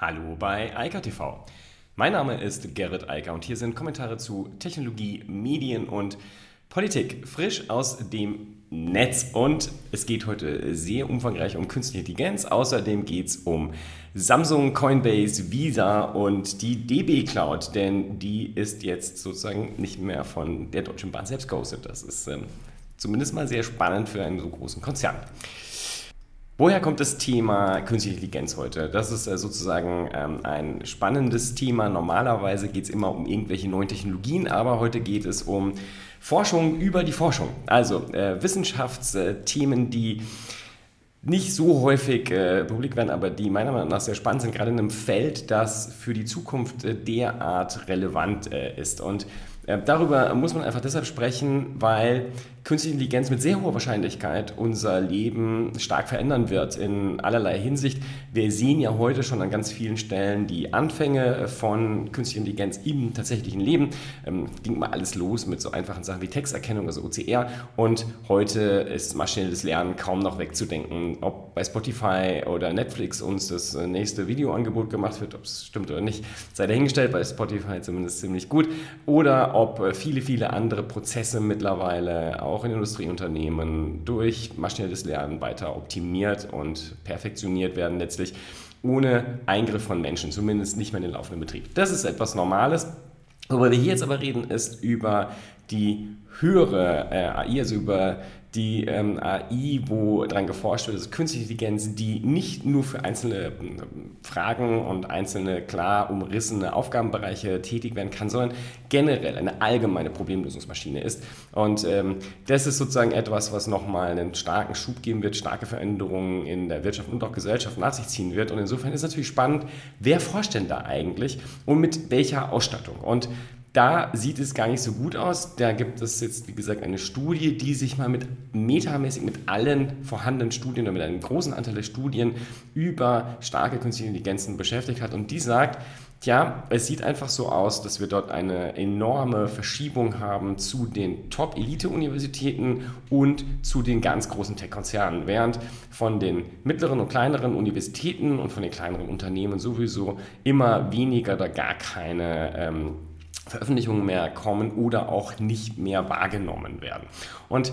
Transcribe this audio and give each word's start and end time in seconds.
Hallo 0.00 0.34
bei 0.34 0.74
Eika 0.74 1.00
TV. 1.00 1.44
Mein 1.94 2.12
Name 2.12 2.40
ist 2.40 2.74
Gerrit 2.74 3.10
Eiker 3.10 3.34
und 3.34 3.44
hier 3.44 3.58
sind 3.58 3.74
Kommentare 3.74 4.16
zu 4.16 4.48
Technologie, 4.58 5.22
Medien 5.26 5.90
und 5.90 6.16
Politik 6.70 7.28
frisch 7.28 7.68
aus 7.68 8.08
dem 8.08 8.62
Netz. 8.70 9.26
Und 9.34 9.70
es 9.92 10.06
geht 10.06 10.26
heute 10.26 10.74
sehr 10.74 11.10
umfangreich 11.10 11.54
um 11.54 11.68
künstliche 11.68 11.98
Intelligenz. 11.98 12.46
Außerdem 12.46 13.04
geht 13.04 13.26
es 13.26 13.36
um 13.36 13.74
Samsung, 14.14 14.72
Coinbase, 14.72 15.52
Visa 15.52 16.00
und 16.00 16.62
die 16.62 16.86
DB 16.86 17.24
Cloud, 17.24 17.74
denn 17.74 18.18
die 18.18 18.54
ist 18.54 18.82
jetzt 18.82 19.18
sozusagen 19.18 19.74
nicht 19.76 20.00
mehr 20.00 20.24
von 20.24 20.70
der 20.70 20.80
Deutschen 20.80 21.12
Bahn 21.12 21.26
selbst 21.26 21.46
gehostet. 21.46 21.84
Das 21.84 22.02
ist 22.02 22.26
ähm, 22.26 22.44
zumindest 22.96 23.34
mal 23.34 23.46
sehr 23.46 23.64
spannend 23.64 24.08
für 24.08 24.24
einen 24.24 24.40
so 24.40 24.48
großen 24.48 24.80
Konzern. 24.80 25.16
Woher 26.60 26.78
kommt 26.78 27.00
das 27.00 27.16
Thema 27.16 27.80
künstliche 27.80 28.16
Intelligenz 28.16 28.58
heute? 28.58 28.90
Das 28.90 29.10
ist 29.10 29.26
äh, 29.26 29.38
sozusagen 29.38 30.10
ähm, 30.12 30.40
ein 30.42 30.84
spannendes 30.84 31.54
Thema. 31.54 31.88
Normalerweise 31.88 32.68
geht 32.68 32.84
es 32.84 32.90
immer 32.90 33.10
um 33.10 33.24
irgendwelche 33.24 33.66
neuen 33.66 33.88
Technologien, 33.88 34.46
aber 34.46 34.78
heute 34.78 35.00
geht 35.00 35.24
es 35.24 35.40
um 35.40 35.72
Forschung 36.20 36.78
über 36.78 37.02
die 37.02 37.12
Forschung. 37.12 37.48
Also 37.64 38.12
äh, 38.12 38.42
Wissenschaftsthemen, 38.42 39.88
die 39.88 40.20
nicht 41.22 41.54
so 41.54 41.80
häufig 41.80 42.30
äh, 42.30 42.64
publik 42.64 42.94
werden, 42.94 43.08
aber 43.08 43.30
die 43.30 43.48
meiner 43.48 43.72
Meinung 43.72 43.88
nach 43.88 44.02
sehr 44.02 44.14
spannend 44.14 44.42
sind, 44.42 44.54
gerade 44.54 44.70
in 44.70 44.78
einem 44.78 44.90
Feld, 44.90 45.50
das 45.50 45.90
für 45.90 46.12
die 46.12 46.26
Zukunft 46.26 46.84
äh, 46.84 46.94
derart 46.94 47.88
relevant 47.88 48.52
äh, 48.52 48.78
ist. 48.78 49.00
Und 49.00 49.26
darüber 49.76 50.34
muss 50.34 50.54
man 50.54 50.64
einfach 50.64 50.80
deshalb 50.80 51.06
sprechen, 51.06 51.76
weil 51.78 52.32
künstliche 52.64 52.94
Intelligenz 52.94 53.30
mit 53.30 53.40
sehr 53.40 53.60
hoher 53.60 53.72
Wahrscheinlichkeit 53.72 54.54
unser 54.56 55.00
Leben 55.00 55.72
stark 55.78 56.08
verändern 56.08 56.50
wird 56.50 56.76
in 56.76 57.20
allerlei 57.20 57.58
Hinsicht. 57.58 58.02
Wir 58.32 58.52
sehen 58.52 58.80
ja 58.80 58.96
heute 58.96 59.22
schon 59.22 59.40
an 59.42 59.50
ganz 59.50 59.72
vielen 59.72 59.96
Stellen 59.96 60.46
die 60.46 60.72
Anfänge 60.72 61.48
von 61.48 62.12
künstlicher 62.12 62.40
Intelligenz 62.40 62.78
im 62.84 63.14
tatsächlichen 63.14 63.60
Leben. 63.60 63.90
Ähm, 64.26 64.46
ging 64.62 64.78
mal 64.78 64.90
alles 64.90 65.14
los 65.14 65.46
mit 65.46 65.60
so 65.60 65.72
einfachen 65.72 66.04
Sachen 66.04 66.22
wie 66.22 66.28
Texterkennung, 66.28 66.86
also 66.86 67.02
OCR. 67.02 67.48
Und 67.76 68.06
heute 68.28 68.60
ist 68.60 69.14
maschinelles 69.14 69.62
Lernen 69.62 69.96
kaum 69.96 70.20
noch 70.20 70.38
wegzudenken. 70.38 71.18
Ob 71.22 71.54
bei 71.54 71.64
Spotify 71.64 72.42
oder 72.46 72.72
Netflix 72.72 73.22
uns 73.22 73.48
das 73.48 73.74
nächste 73.74 74.28
Videoangebot 74.28 74.90
gemacht 74.90 75.20
wird, 75.20 75.34
ob 75.34 75.44
es 75.44 75.66
stimmt 75.66 75.90
oder 75.90 76.00
nicht, 76.00 76.24
sei 76.52 76.66
dahingestellt. 76.66 77.10
Bei 77.12 77.24
Spotify 77.24 77.80
zumindest 77.80 78.20
ziemlich 78.20 78.48
gut. 78.48 78.68
Oder 79.06 79.54
ob 79.60 79.94
viele, 79.94 80.22
viele 80.22 80.52
andere 80.52 80.82
Prozesse 80.82 81.38
mittlerweile 81.38 82.42
auch 82.42 82.64
in 82.64 82.72
Industrieunternehmen 82.72 84.04
durch 84.06 84.56
maschinelles 84.56 85.04
Lernen 85.04 85.40
weiter 85.40 85.76
optimiert 85.76 86.48
und 86.50 86.94
perfektioniert 87.04 87.76
werden, 87.76 87.98
letztlich 87.98 88.32
ohne 88.82 89.40
Eingriff 89.44 89.82
von 89.82 90.00
Menschen, 90.00 90.32
zumindest 90.32 90.78
nicht 90.78 90.92
mehr 90.92 90.98
in 90.98 91.08
den 91.08 91.12
laufenden 91.12 91.40
Betrieb. 91.40 91.74
Das 91.74 91.90
ist 91.90 92.04
etwas 92.04 92.34
Normales. 92.34 92.86
Worüber 93.50 93.70
wir 93.70 93.78
hier 93.78 93.92
jetzt 93.92 94.02
aber 94.02 94.20
reden, 94.20 94.44
ist 94.44 94.82
über 94.82 95.32
die 95.70 96.08
höhere 96.40 97.08
äh, 97.10 97.26
AI, 97.26 97.58
also 97.58 97.74
über 97.74 98.20
die 98.54 98.84
ähm, 98.86 99.18
AI, 99.22 99.80
wo 99.86 100.24
daran 100.24 100.46
geforscht 100.46 100.88
wird, 100.88 100.96
also 100.96 101.10
künstliche 101.10 101.44
Intelligenz, 101.44 101.94
die 101.94 102.18
nicht 102.18 102.66
nur 102.66 102.82
für 102.82 103.04
einzelne 103.04 103.36
äh, 103.46 103.52
Fragen 104.22 104.84
und 104.84 105.08
einzelne 105.08 105.62
klar 105.62 106.10
umrissene 106.10 106.72
Aufgabenbereiche 106.72 107.62
tätig 107.62 107.94
werden 107.94 108.10
kann, 108.10 108.28
sondern 108.28 108.56
generell 108.88 109.38
eine 109.38 109.62
allgemeine 109.62 110.10
Problemlösungsmaschine 110.10 111.00
ist. 111.00 111.22
Und 111.52 111.84
ähm, 111.84 112.16
das 112.46 112.66
ist 112.66 112.78
sozusagen 112.78 113.12
etwas, 113.12 113.52
was 113.52 113.68
nochmal 113.68 114.10
einen 114.10 114.34
starken 114.34 114.74
Schub 114.74 115.00
geben 115.00 115.22
wird, 115.22 115.36
starke 115.36 115.66
Veränderungen 115.66 116.44
in 116.46 116.68
der 116.68 116.82
Wirtschaft 116.82 117.08
und 117.08 117.22
auch 117.22 117.32
Gesellschaft 117.32 117.78
nach 117.78 117.92
sich 117.92 118.08
ziehen 118.08 118.34
wird. 118.34 118.50
Und 118.50 118.58
insofern 118.58 118.92
ist 118.92 119.02
natürlich 119.02 119.28
spannend, 119.28 119.64
wer 120.00 120.18
forscht 120.18 120.54
denn 120.54 120.66
da 120.66 120.78
eigentlich 120.78 121.38
und 121.66 121.78
mit 121.78 122.10
welcher 122.10 122.52
Ausstattung? 122.52 122.96
Und 122.96 123.28
da 123.72 124.10
sieht 124.14 124.40
es 124.40 124.54
gar 124.54 124.66
nicht 124.66 124.82
so 124.82 124.92
gut 124.92 125.14
aus. 125.14 125.54
Da 125.54 125.72
gibt 125.72 126.02
es 126.02 126.20
jetzt, 126.20 126.48
wie 126.48 126.54
gesagt, 126.54 126.82
eine 126.82 126.98
Studie, 126.98 127.56
die 127.56 127.74
sich 127.74 127.98
mal 127.98 128.08
mit 128.08 128.26
metamäßig 128.52 129.22
mit 129.22 129.38
allen 129.46 130.02
vorhandenen 130.02 130.50
Studien 130.50 130.86
oder 130.86 130.92
mit 130.92 131.02
einem 131.02 131.20
großen 131.20 131.54
Anteil 131.54 131.74
der 131.74 131.84
Studien 131.84 132.34
über 132.74 133.36
starke 133.40 133.78
künstliche 133.78 134.08
Intelligenzen 134.08 134.56
beschäftigt 134.56 135.00
hat. 135.00 135.14
Und 135.14 135.30
die 135.30 135.38
sagt, 135.38 135.78
Tja, 136.20 136.64
es 136.68 136.86
sieht 136.86 137.02
einfach 137.02 137.30
so 137.30 137.48
aus, 137.48 137.80
dass 137.80 137.98
wir 137.98 138.06
dort 138.06 138.30
eine 138.30 138.76
enorme 138.76 139.48
Verschiebung 139.48 140.20
haben 140.20 140.58
zu 140.58 140.84
den 140.84 141.30
Top-Elite-Universitäten 141.30 142.90
und 143.08 143.42
zu 143.62 143.80
den 143.80 144.02
ganz 144.02 144.28
großen 144.28 144.54
Tech-Konzernen, 144.54 145.26
während 145.26 145.58
von 145.88 146.20
den 146.20 146.44
mittleren 146.62 147.00
und 147.00 147.08
kleineren 147.08 147.54
Universitäten 147.54 148.38
und 148.38 148.52
von 148.52 148.62
den 148.62 148.70
kleineren 148.70 149.08
Unternehmen 149.08 149.58
sowieso 149.58 150.18
immer 150.44 150.92
weniger 150.92 151.36
oder 151.36 151.48
gar 151.48 151.72
keine 151.72 152.54
ähm, 152.54 152.96
Veröffentlichungen 153.50 154.06
mehr 154.06 154.30
kommen 154.30 154.70
oder 154.72 155.08
auch 155.08 155.38
nicht 155.40 155.76
mehr 155.76 156.08
wahrgenommen 156.08 156.80
werden. 156.80 157.08
Und 157.48 157.72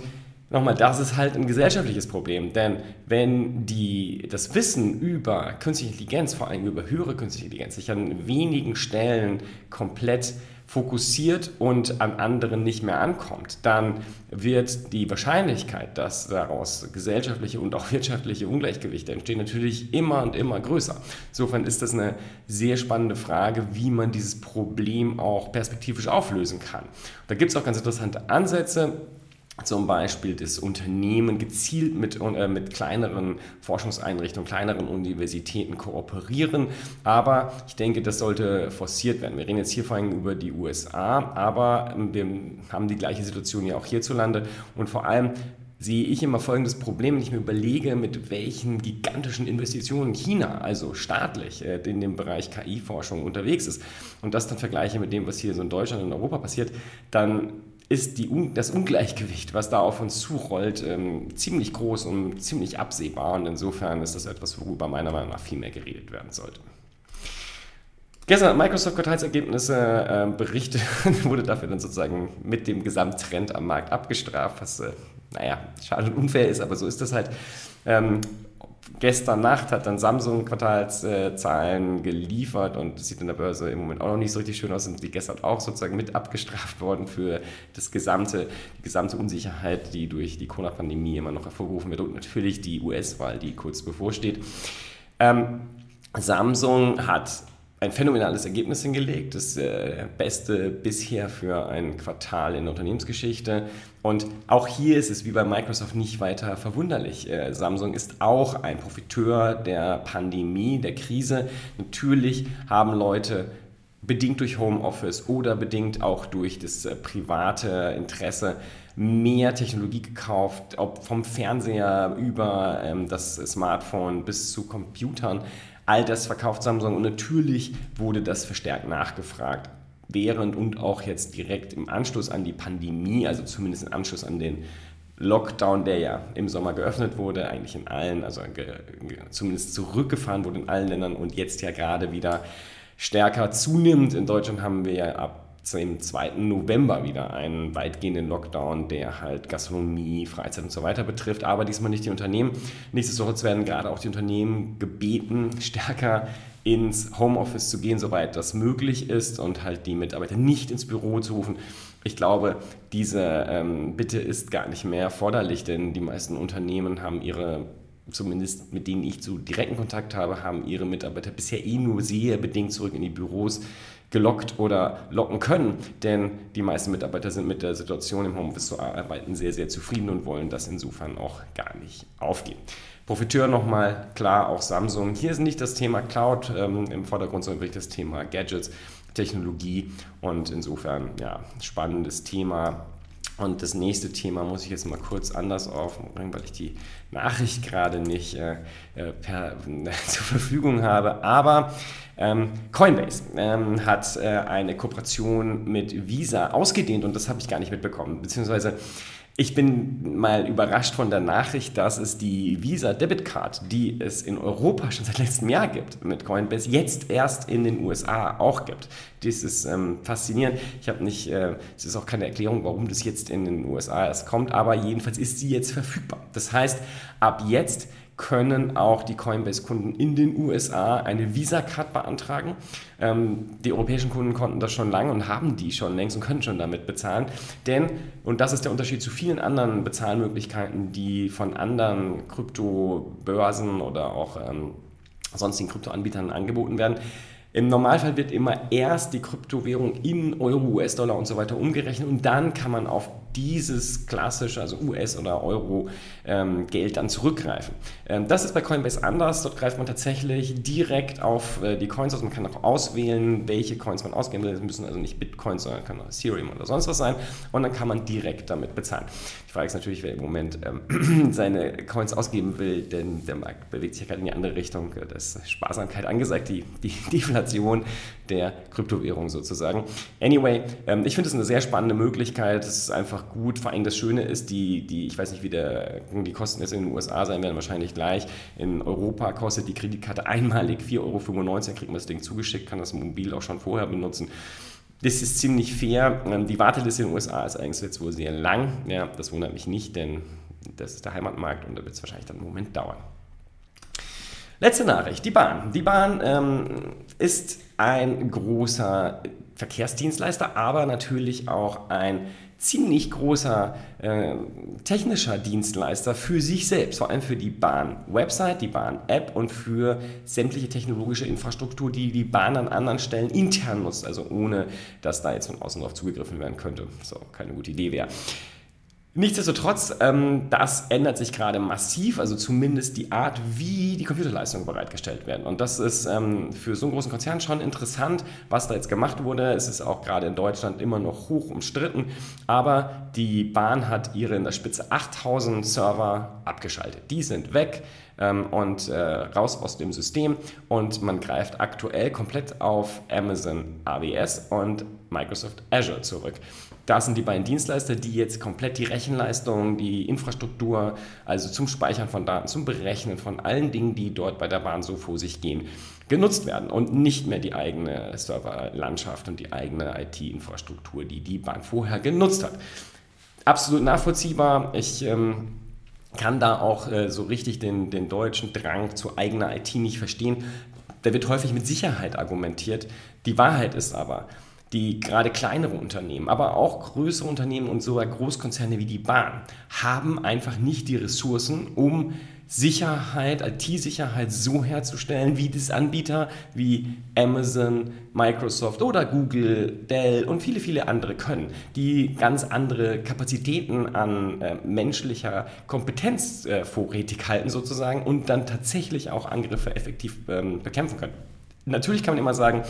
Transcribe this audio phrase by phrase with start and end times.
[0.50, 6.34] Nochmal, das ist halt ein gesellschaftliches Problem, denn wenn die, das Wissen über künstliche Intelligenz,
[6.34, 10.35] vor allem über höhere künstliche Intelligenz, sich an wenigen Stellen komplett
[10.66, 13.96] fokussiert und an anderen nicht mehr ankommt, dann
[14.30, 20.62] wird die Wahrscheinlichkeit, dass daraus gesellschaftliche und auch wirtschaftliche Ungleichgewichte entstehen, natürlich immer und immer
[20.62, 20.96] größer.
[21.29, 22.16] Insofern ist das eine
[22.47, 26.85] sehr spannende Frage, wie man dieses Problem auch perspektivisch auflösen kann.
[27.28, 28.94] Da gibt es auch ganz interessante Ansätze
[29.63, 36.68] zum Beispiel das Unternehmen gezielt mit, äh, mit kleineren Forschungseinrichtungen, kleineren Universitäten kooperieren.
[37.03, 39.38] Aber ich denke, das sollte forciert werden.
[39.38, 42.25] Wir reden jetzt hier vor allem über die USA, aber ähm, wir
[42.72, 44.47] haben die gleiche Situation ja auch hierzulande.
[44.75, 45.31] Und vor allem
[45.79, 50.94] sehe ich immer folgendes Problem, wenn ich mir überlege, mit welchen gigantischen Investitionen China, also
[50.94, 53.81] staatlich, äh, in dem Bereich KI-Forschung unterwegs ist
[54.22, 56.72] und das dann vergleiche mit dem, was hier so in Deutschland und Europa passiert,
[57.12, 57.53] dann
[57.90, 63.34] ist die, das Ungleichgewicht, was da auf uns zurollt, ähm, ziemlich groß und ziemlich absehbar.
[63.34, 66.59] Und insofern ist das etwas, worüber meiner Meinung nach viel mehr geredet werden sollte.
[68.26, 70.81] Gestern hat Microsoft Quartalsergebnisse äh, berichtet
[71.24, 74.92] wurde dafür dann sozusagen mit dem Gesamttrend am Markt abgestraft, was, äh,
[75.31, 77.30] naja, schade und unfair ist, aber so ist das halt.
[77.86, 78.20] Ähm,
[79.00, 84.02] gestern Nacht hat dann Samsung Quartalszahlen geliefert und das sieht in der Börse im Moment
[84.02, 84.86] auch noch nicht so richtig schön aus.
[84.86, 87.42] Sind die gestern auch sozusagen mit abgestraft worden für
[87.74, 88.47] das gesamte,
[88.78, 93.40] die gesamte Unsicherheit, die durch die Corona-Pandemie immer noch hervorgerufen wird und natürlich die US-Wahl,
[93.40, 94.44] die kurz bevorsteht.
[95.20, 95.62] Ähm,
[96.16, 97.44] Samsung hat
[97.80, 103.68] ein phänomenales Ergebnis hingelegt, das äh, beste bisher für ein Quartal in der Unternehmensgeschichte.
[104.02, 107.29] Und auch hier ist es wie bei Microsoft nicht weiter verwunderlich.
[107.29, 111.50] Äh, Samsung ist auch ein Profiteur der Pandemie, der Krise.
[111.78, 113.52] Natürlich haben Leute
[114.02, 118.56] bedingt durch Homeoffice oder bedingt auch durch das äh, private Interesse
[118.96, 125.41] mehr Technologie gekauft, ob vom Fernseher über ähm, das Smartphone bis zu Computern.
[125.87, 129.69] All das verkauft Samsung und natürlich wurde das verstärkt nachgefragt.
[130.09, 134.37] Während und auch jetzt direkt im Anschluss an die Pandemie, also zumindest im Anschluss an
[134.37, 134.66] den
[135.17, 138.41] Lockdown, der ja im Sommer geöffnet wurde, eigentlich in allen, also
[139.29, 142.43] zumindest zurückgefahren wurde in allen Ländern und jetzt ja gerade wieder
[142.97, 144.13] stärker zunimmt.
[144.13, 146.31] In Deutschland haben wir ja ab dem 2.
[146.37, 151.90] November wieder einen weitgehenden Lockdown, der halt Gastronomie, Freizeit und so weiter betrifft, aber diesmal
[151.90, 152.52] nicht die Unternehmen.
[152.91, 156.28] Nichtsdestotrotz werden gerade auch die Unternehmen gebeten, stärker
[156.64, 161.19] ins Homeoffice zu gehen, soweit das möglich ist und halt die Mitarbeiter nicht ins Büro
[161.19, 161.55] zu rufen.
[162.03, 162.58] Ich glaube,
[162.93, 167.66] diese ähm, Bitte ist gar nicht mehr erforderlich, denn die meisten Unternehmen haben ihre
[168.11, 172.37] zumindest mit denen ich zu direkten Kontakt habe, haben ihre Mitarbeiter bisher eh nur sehr
[172.37, 173.61] bedingt zurück in die Büros
[174.09, 175.78] gelockt oder locken können.
[176.04, 180.09] Denn die meisten Mitarbeiter sind mit der Situation im Homeoffice zu arbeiten sehr, sehr zufrieden
[180.09, 182.59] und wollen das insofern auch gar nicht aufgeben.
[183.06, 185.16] Profiteur nochmal, klar, auch Samsung.
[185.16, 188.70] Hier ist nicht das Thema Cloud ähm, im Vordergrund, sondern wirklich das Thema Gadgets,
[189.14, 192.86] Technologie und insofern, ja, spannendes Thema.
[193.38, 196.76] Und das nächste Thema muss ich jetzt mal kurz anders aufbringen, weil ich die
[197.12, 198.58] Nachricht gerade nicht äh,
[198.96, 201.24] äh per, äh, zur Verfügung habe.
[201.24, 201.74] Aber
[202.17, 207.59] ähm, Coinbase ähm, hat äh, eine Kooperation mit Visa ausgedehnt und das habe ich gar
[207.59, 208.22] nicht mitbekommen.
[208.22, 208.79] Beziehungsweise
[209.39, 214.23] ich bin mal überrascht von der Nachricht, dass es die Visa Debit Card, die es
[214.23, 218.66] in Europa schon seit letztem Jahr gibt mit Coinbase, jetzt erst in den USA auch
[218.66, 218.89] gibt.
[219.23, 220.59] Das ist ähm, faszinierend.
[220.81, 224.07] Ich habe nicht, äh, es ist auch keine Erklärung, warum das jetzt in den USA
[224.07, 226.19] erst kommt, aber jedenfalls ist sie jetzt verfügbar.
[226.34, 226.81] Das heißt,
[227.19, 232.55] ab jetzt können auch die Coinbase-Kunden in den USA eine Visa-Card beantragen.
[232.99, 236.41] Ähm, die europäischen Kunden konnten das schon lange und haben die schon längst und können
[236.41, 237.28] schon damit bezahlen.
[237.67, 237.91] Denn,
[238.23, 244.38] und das ist der Unterschied zu vielen anderen Bezahlmöglichkeiten, die von anderen Kryptobörsen oder auch
[244.50, 244.72] ähm,
[245.34, 246.97] sonstigen Kryptoanbietern angeboten werden,
[247.53, 252.26] im Normalfall wird immer erst die Kryptowährung in Euro, US-Dollar und so weiter umgerechnet und
[252.26, 257.75] dann kann man auf dieses klassische, also US- oder Euro-Geld ähm, dann zurückgreifen.
[258.10, 259.43] Ähm, das ist bei Coinbase anders.
[259.43, 262.24] Dort greift man tatsächlich direkt auf äh, die Coins aus.
[262.24, 264.53] Man kann auch auswählen, welche Coins man ausgeben will.
[264.53, 267.15] Das müssen also nicht Bitcoins, sondern kann auch Ethereum oder sonst was sein.
[267.51, 269.05] Und dann kann man direkt damit bezahlen.
[269.48, 273.69] Die Frage ist natürlich, wer im Moment ähm, seine Coins ausgeben will, denn der Markt
[273.69, 274.91] bewegt sich ja gerade in die andere Richtung.
[275.10, 277.84] Das ist Sparsamkeit angesagt, die, die Deflation
[278.29, 279.84] der Kryptowährung sozusagen.
[280.19, 282.65] Anyway, ähm, ich finde es eine sehr spannende Möglichkeit.
[282.65, 283.60] Es ist einfach gut.
[283.60, 286.74] Vor allem das Schöne ist, die, die ich weiß nicht, wie der, die Kosten jetzt
[286.74, 288.27] in den USA sein werden, wahrscheinlich gleich.
[288.58, 292.94] In Europa kostet die Kreditkarte einmalig 4,95 Euro, kriegt man das Ding zugeschickt, kann das
[292.94, 294.29] mobil auch schon vorher benutzen.
[295.03, 296.22] Das ist ziemlich fair.
[296.25, 298.86] Ähm, die Warteliste in den USA ist eigentlich jetzt wohl sehr lang.
[298.88, 300.24] Ja, das wundert mich nicht, denn
[300.75, 302.98] das ist der Heimatmarkt und da wird es wahrscheinlich dann einen Moment dauern.
[304.60, 305.72] Letzte Nachricht, die Bahn.
[305.72, 306.65] Die Bahn ähm,
[307.20, 309.22] ist ein großer
[309.56, 312.27] Verkehrsdienstleister, aber natürlich auch ein
[312.58, 314.36] ziemlich großer äh,
[314.84, 320.68] technischer Dienstleister für sich selbst, vor allem für die Bahn-Website, die Bahn-App und für sämtliche
[320.68, 324.65] technologische Infrastruktur, die die Bahn an anderen Stellen intern nutzt, also ohne
[325.01, 326.88] dass da jetzt von außen drauf zugegriffen werden könnte.
[327.04, 328.08] So, keine gute Idee wäre.
[329.17, 335.25] Nichtsdestotrotz, ähm, das ändert sich gerade massiv, also zumindest die Art, wie die Computerleistungen bereitgestellt
[335.25, 335.48] werden.
[335.48, 339.24] Und das ist ähm, für so einen großen Konzern schon interessant, was da jetzt gemacht
[339.24, 339.53] wurde.
[339.53, 342.05] Es ist auch gerade in Deutschland immer noch hoch umstritten,
[342.46, 347.10] aber die Bahn hat ihre in der Spitze 8000 Server abgeschaltet.
[347.10, 347.81] Die sind weg
[348.20, 354.46] ähm, und äh, raus aus dem System und man greift aktuell komplett auf Amazon AWS
[354.51, 356.36] und Microsoft Azure zurück.
[356.88, 362.08] Das sind die beiden Dienstleister, die jetzt komplett die Rechenleistung, die Infrastruktur, also zum Speichern
[362.08, 365.41] von Daten, zum Berechnen von allen Dingen, die dort bei der Bahn so vor sich
[365.41, 365.67] gehen,
[366.08, 371.62] genutzt werden und nicht mehr die eigene Serverlandschaft und die eigene IT-Infrastruktur, die die Bahn
[371.62, 372.53] vorher genutzt hat.
[373.44, 374.74] Absolut nachvollziehbar.
[374.74, 375.60] Ich ähm,
[376.15, 380.46] kann da auch äh, so richtig den, den deutschen Drang zu eigener IT nicht verstehen.
[381.01, 382.88] Da wird häufig mit Sicherheit argumentiert.
[383.25, 384.29] Die Wahrheit ist aber,
[384.74, 390.24] die gerade kleinere Unternehmen, aber auch größere Unternehmen und sogar Großkonzerne wie die Bahn haben
[390.24, 392.14] einfach nicht die Ressourcen, um
[392.50, 400.62] Sicherheit, IT-Sicherheit so herzustellen, wie das Anbieter wie Amazon, Microsoft oder Google, Dell und viele,
[400.62, 408.04] viele andere können, die ganz andere Kapazitäten an äh, menschlicher Kompetenz äh, vorrätig halten sozusagen
[408.04, 411.37] und dann tatsächlich auch Angriffe effektiv ähm, bekämpfen können
[411.68, 412.64] natürlich kann man immer sagen,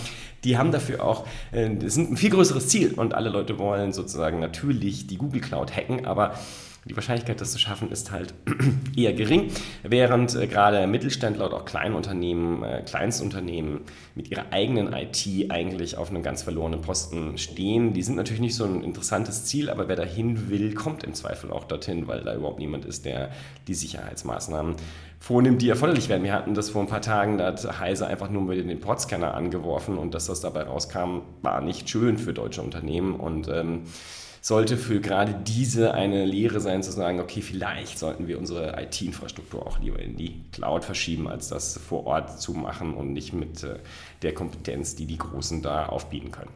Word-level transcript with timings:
die 0.44 0.58
haben 0.58 0.72
dafür 0.72 1.04
auch, 1.04 1.26
äh, 1.52 1.70
das 1.76 1.98
ist 1.98 1.98
ein 1.98 2.18
viel 2.18 2.32
größeres 2.32 2.68
Ziel 2.68 2.94
und 2.94 3.14
alle 3.14 3.30
Leute 3.30 3.58
wollen 3.60 3.94
sozusagen 3.94 4.40
natürlich 4.40 5.08
die 5.08 5.18
Google 5.18 5.42
Cloud 5.42 5.76
hacken, 5.76 6.06
aber 6.06 6.34
Die 6.90 6.96
Wahrscheinlichkeit, 6.96 7.42
das 7.42 7.52
zu 7.52 7.60
schaffen, 7.60 7.92
ist 7.92 8.12
halt 8.12 8.34
eher 8.96 9.14
gering, 9.14 9.52
während 9.84 10.36
äh, 10.36 10.48
gerade 10.48 10.88
Mittelständler 10.88 11.48
oder 11.48 11.58
auch 11.58 11.66
Kleinunternehmen, 11.66 12.64
äh, 12.64 12.82
Kleinstunternehmen 12.86 13.82
mit 14.16 14.32
ihrer 14.32 14.46
eigenen 14.52 14.94
IT 14.94 15.52
eigentlich 15.52 15.98
auf 15.98 16.10
einem 16.10 16.24
ganz 16.24 16.44
verlorenen 16.44 16.82
Posten 16.82 17.38
stehen. 17.38 17.94
Die 17.94 18.02
sind 18.02 18.16
natürlich 18.16 18.40
nicht 18.40 18.56
so 18.56 18.64
ein 18.64 18.84
interessantes 18.84 19.46
Ziel, 19.46 19.70
aber 19.70 19.90
wer 19.90 19.98
dahin 19.98 20.50
will, 20.50 20.74
kommt 20.74 21.04
im 21.04 21.14
Zweifel 21.14 21.52
auch 21.52 21.66
dorthin, 21.66 22.08
weil 22.08 22.22
da 22.22 22.34
überhaupt 22.34 22.60
niemand 22.60 22.86
ist, 22.86 23.06
der 23.06 23.32
die 23.68 23.74
Sicherheitsmaßnahmen 23.74 24.76
vornimmt, 25.20 25.62
die 25.62 25.70
erforderlich 25.70 26.08
werden. 26.08 26.24
Wir 26.24 26.34
hatten 26.34 26.54
das 26.54 26.70
vor 26.70 26.82
ein 26.82 26.88
paar 26.88 27.02
Tagen, 27.02 27.38
da 27.38 27.48
hat 27.48 27.80
Heise 27.80 28.08
einfach 28.08 28.30
nur 28.30 28.44
mit 28.44 28.58
den 28.58 28.80
Portscanner 28.80 29.34
angeworfen 29.34 29.98
und 29.98 30.14
dass 30.14 30.28
das 30.28 30.40
dabei 30.40 30.64
rauskam, 30.64 31.20
war 31.42 31.60
nicht 31.60 31.90
schön 31.90 32.18
für 32.18 32.34
deutsche 32.34 32.62
Unternehmen 32.62 33.16
und 33.16 33.50
ähm, 33.50 33.82
sollte 34.48 34.78
für 34.78 35.02
gerade 35.02 35.34
diese 35.46 35.94
eine 35.94 36.24
Lehre 36.24 36.62
sein, 36.62 36.82
zu 36.82 36.94
sagen, 36.94 37.20
okay, 37.20 37.42
vielleicht 37.42 38.00
sollten 38.00 38.28
wir 38.28 38.40
unsere 38.40 38.82
IT-Infrastruktur 38.82 39.68
auch 39.68 39.78
lieber 39.80 40.00
in 40.00 40.16
die 40.16 40.42
Cloud 40.54 40.86
verschieben, 40.86 41.28
als 41.28 41.50
das 41.50 41.78
vor 41.78 42.08
Ort 42.08 42.40
zu 42.40 42.54
machen 42.54 42.94
und 42.94 43.12
nicht 43.12 43.34
mit 43.34 43.64
äh, 43.64 43.80
der 44.22 44.34
Kompetenz, 44.34 44.96
die 44.96 45.06
die 45.06 45.18
Großen 45.18 45.62
da 45.62 45.88
aufbieten 45.88 46.32
können. 46.32 46.52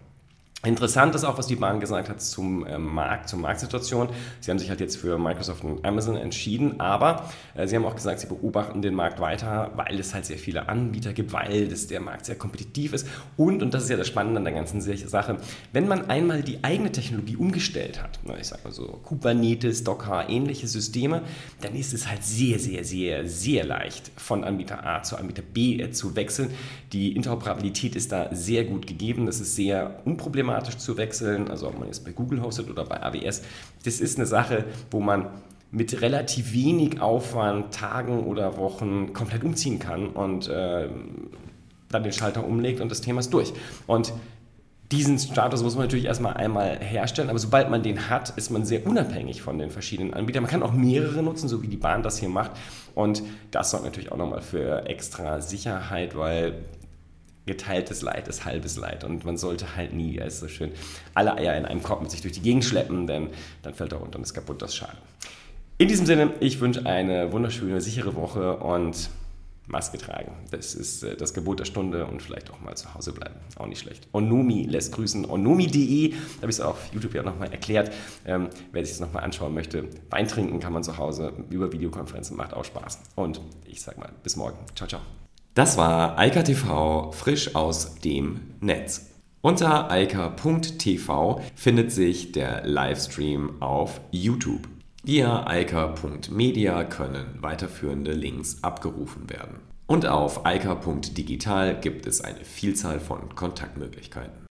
Interessant 0.63 1.15
ist 1.15 1.23
auch, 1.23 1.39
was 1.39 1.47
die 1.47 1.55
Bahn 1.55 1.79
gesagt 1.79 2.07
hat 2.07 2.21
zum 2.21 2.67
äh, 2.67 2.77
Markt, 2.77 3.29
zur 3.29 3.39
Marktsituation. 3.39 4.09
Sie 4.41 4.51
haben 4.51 4.59
sich 4.59 4.69
halt 4.69 4.79
jetzt 4.79 4.95
für 4.95 5.17
Microsoft 5.17 5.63
und 5.63 5.83
Amazon 5.83 6.15
entschieden, 6.15 6.79
aber 6.79 7.27
äh, 7.55 7.65
sie 7.65 7.75
haben 7.75 7.85
auch 7.85 7.95
gesagt, 7.95 8.19
sie 8.19 8.27
beobachten 8.27 8.83
den 8.83 8.93
Markt 8.93 9.19
weiter, 9.19 9.71
weil 9.75 9.99
es 9.99 10.13
halt 10.13 10.25
sehr 10.25 10.37
viele 10.37 10.69
Anbieter 10.69 11.13
gibt, 11.13 11.33
weil 11.33 11.67
das, 11.67 11.87
der 11.87 11.99
Markt 11.99 12.27
sehr 12.27 12.35
kompetitiv 12.35 12.93
ist 12.93 13.07
und, 13.37 13.63
und 13.63 13.73
das 13.73 13.83
ist 13.83 13.89
ja 13.89 13.97
das 13.97 14.07
Spannende 14.07 14.37
an 14.37 14.43
der 14.43 14.53
ganzen 14.53 14.81
Sache, 14.81 15.37
wenn 15.73 15.87
man 15.87 16.11
einmal 16.11 16.43
die 16.43 16.63
eigene 16.63 16.91
Technologie 16.91 17.37
umgestellt 17.37 18.01
hat, 18.03 18.19
ich 18.39 18.47
sage 18.47 18.61
mal 18.63 18.71
so 18.71 18.85
Kubernetes, 19.03 19.83
Docker, 19.83 20.29
ähnliche 20.29 20.67
Systeme, 20.67 21.23
dann 21.61 21.73
ist 21.73 21.91
es 21.91 22.07
halt 22.07 22.23
sehr, 22.23 22.59
sehr, 22.59 22.83
sehr, 22.83 23.27
sehr 23.27 23.65
leicht 23.65 24.11
von 24.15 24.43
Anbieter 24.43 24.85
A 24.85 25.01
zu 25.01 25.17
Anbieter 25.17 25.41
B 25.41 25.81
äh, 25.81 25.89
zu 25.89 26.15
wechseln. 26.15 26.51
Die 26.93 27.15
Interoperabilität 27.15 27.95
ist 27.95 28.11
da 28.11 28.29
sehr 28.31 28.65
gut 28.65 28.85
gegeben, 28.85 29.25
das 29.25 29.39
ist 29.39 29.55
sehr 29.55 30.01
unproblematisch 30.05 30.50
automatisch 30.51 30.77
zu 30.77 30.97
wechseln, 30.97 31.49
also 31.49 31.67
ob 31.67 31.79
man 31.79 31.87
jetzt 31.87 32.03
bei 32.03 32.11
Google 32.11 32.41
hostet 32.41 32.69
oder 32.69 32.85
bei 32.85 33.01
AWS, 33.01 33.43
das 33.85 33.99
ist 33.99 34.17
eine 34.17 34.25
Sache, 34.25 34.65
wo 34.89 34.99
man 34.99 35.27
mit 35.71 36.01
relativ 36.01 36.53
wenig 36.53 37.01
Aufwand, 37.01 37.73
Tagen 37.73 38.25
oder 38.25 38.57
Wochen 38.57 39.13
komplett 39.13 39.43
umziehen 39.43 39.79
kann 39.79 40.07
und 40.07 40.49
äh, 40.49 40.89
dann 41.89 42.03
den 42.03 42.11
Schalter 42.11 42.45
umlegt 42.45 42.81
und 42.81 42.89
das 42.89 43.01
Thema 43.01 43.21
ist 43.21 43.33
durch. 43.33 43.53
Und 43.87 44.11
diesen 44.91 45.17
Status 45.17 45.63
muss 45.63 45.75
man 45.75 45.85
natürlich 45.85 46.03
erstmal 46.03 46.33
einmal 46.33 46.77
herstellen, 46.79 47.29
aber 47.29 47.39
sobald 47.39 47.69
man 47.69 47.81
den 47.81 48.09
hat, 48.09 48.31
ist 48.31 48.49
man 48.49 48.65
sehr 48.65 48.85
unabhängig 48.85 49.41
von 49.41 49.57
den 49.57 49.69
verschiedenen 49.69 50.13
Anbietern. 50.13 50.43
Man 50.43 50.51
kann 50.51 50.63
auch 50.63 50.73
mehrere 50.73 51.23
nutzen, 51.23 51.47
so 51.47 51.63
wie 51.63 51.69
die 51.69 51.77
Bahn 51.77 52.03
das 52.03 52.17
hier 52.17 52.27
macht. 52.27 52.51
Und 52.93 53.23
das 53.51 53.71
sorgt 53.71 53.85
natürlich 53.85 54.11
auch 54.11 54.17
nochmal 54.17 54.41
für 54.41 54.85
extra 54.87 55.39
Sicherheit, 55.39 56.17
weil 56.17 56.65
geteiltes 57.51 58.01
Leid 58.01 58.29
ist 58.29 58.45
halbes 58.45 58.77
Leid 58.77 59.03
und 59.03 59.25
man 59.25 59.37
sollte 59.37 59.75
halt 59.75 59.93
nie, 59.93 60.17
es 60.17 60.35
ist 60.35 60.39
so 60.39 60.47
schön, 60.47 60.71
alle 61.13 61.35
Eier 61.35 61.57
in 61.57 61.65
einem 61.65 61.83
Korb 61.83 62.01
mit 62.01 62.09
sich 62.09 62.21
durch 62.21 62.33
die 62.33 62.41
Gegend 62.41 62.63
schleppen, 62.63 63.07
denn 63.07 63.27
dann 63.61 63.73
fällt 63.73 63.91
er 63.91 63.97
runter 63.97 64.17
und 64.17 64.23
ist 64.23 64.33
kaputt, 64.33 64.61
das 64.61 64.71
ist 64.71 64.77
schade. 64.77 64.97
In 65.77 65.89
diesem 65.89 66.05
Sinne, 66.05 66.33
ich 66.39 66.61
wünsche 66.61 66.85
eine 66.85 67.31
wunderschöne, 67.33 67.81
sichere 67.81 68.15
Woche 68.15 68.57
und 68.57 69.09
Maske 69.67 69.97
tragen. 69.97 70.31
Das 70.51 70.75
ist 70.75 71.03
äh, 71.03 71.15
das 71.15 71.33
Gebot 71.33 71.59
der 71.59 71.65
Stunde 71.65 72.05
und 72.05 72.21
vielleicht 72.21 72.51
auch 72.51 72.59
mal 72.61 72.75
zu 72.75 72.93
Hause 72.93 73.13
bleiben. 73.13 73.35
Auch 73.57 73.67
nicht 73.67 73.79
schlecht. 73.79 74.07
Onumi 74.13 74.63
lässt 74.63 74.93
grüßen. 74.93 75.25
Onumi.de, 75.29 76.09
da 76.09 76.15
habe 76.41 76.51
ich 76.51 76.57
es 76.57 76.61
auf 76.61 76.93
YouTube 76.93 77.13
ja 77.13 77.23
nochmal 77.23 77.51
erklärt. 77.51 77.91
Ähm, 78.25 78.49
wer 78.71 78.85
sich 78.85 78.93
das 78.93 79.01
nochmal 79.01 79.23
anschauen 79.23 79.53
möchte, 79.53 79.85
Wein 80.09 80.27
trinken 80.27 80.59
kann 80.59 80.73
man 80.73 80.83
zu 80.83 80.97
Hause 80.97 81.33
über 81.49 81.71
Videokonferenzen, 81.71 82.37
macht 82.37 82.53
auch 82.53 82.65
Spaß. 82.65 82.99
Und 83.15 83.41
ich 83.65 83.81
sage 83.81 83.99
mal, 83.99 84.09
bis 84.23 84.35
morgen. 84.35 84.57
Ciao, 84.75 84.87
ciao. 84.87 85.01
Das 85.53 85.75
war 85.75 86.17
Eika 86.17 86.43
TV 86.43 87.11
frisch 87.11 87.55
aus 87.55 87.95
dem 87.95 88.39
Netz. 88.61 89.11
Unter 89.41 89.91
eika.tv 89.91 91.41
findet 91.55 91.91
sich 91.91 92.31
der 92.31 92.65
Livestream 92.65 93.61
auf 93.61 93.99
YouTube. 94.11 94.69
Via 95.03 95.45
eika.media 95.45 96.85
können 96.85 97.37
weiterführende 97.41 98.13
Links 98.13 98.63
abgerufen 98.63 99.29
werden. 99.29 99.59
Und 99.87 100.05
auf 100.05 100.45
eika.digital 100.45 101.81
gibt 101.81 102.05
es 102.07 102.21
eine 102.21 102.45
Vielzahl 102.45 103.01
von 103.01 103.35
Kontaktmöglichkeiten. 103.35 104.50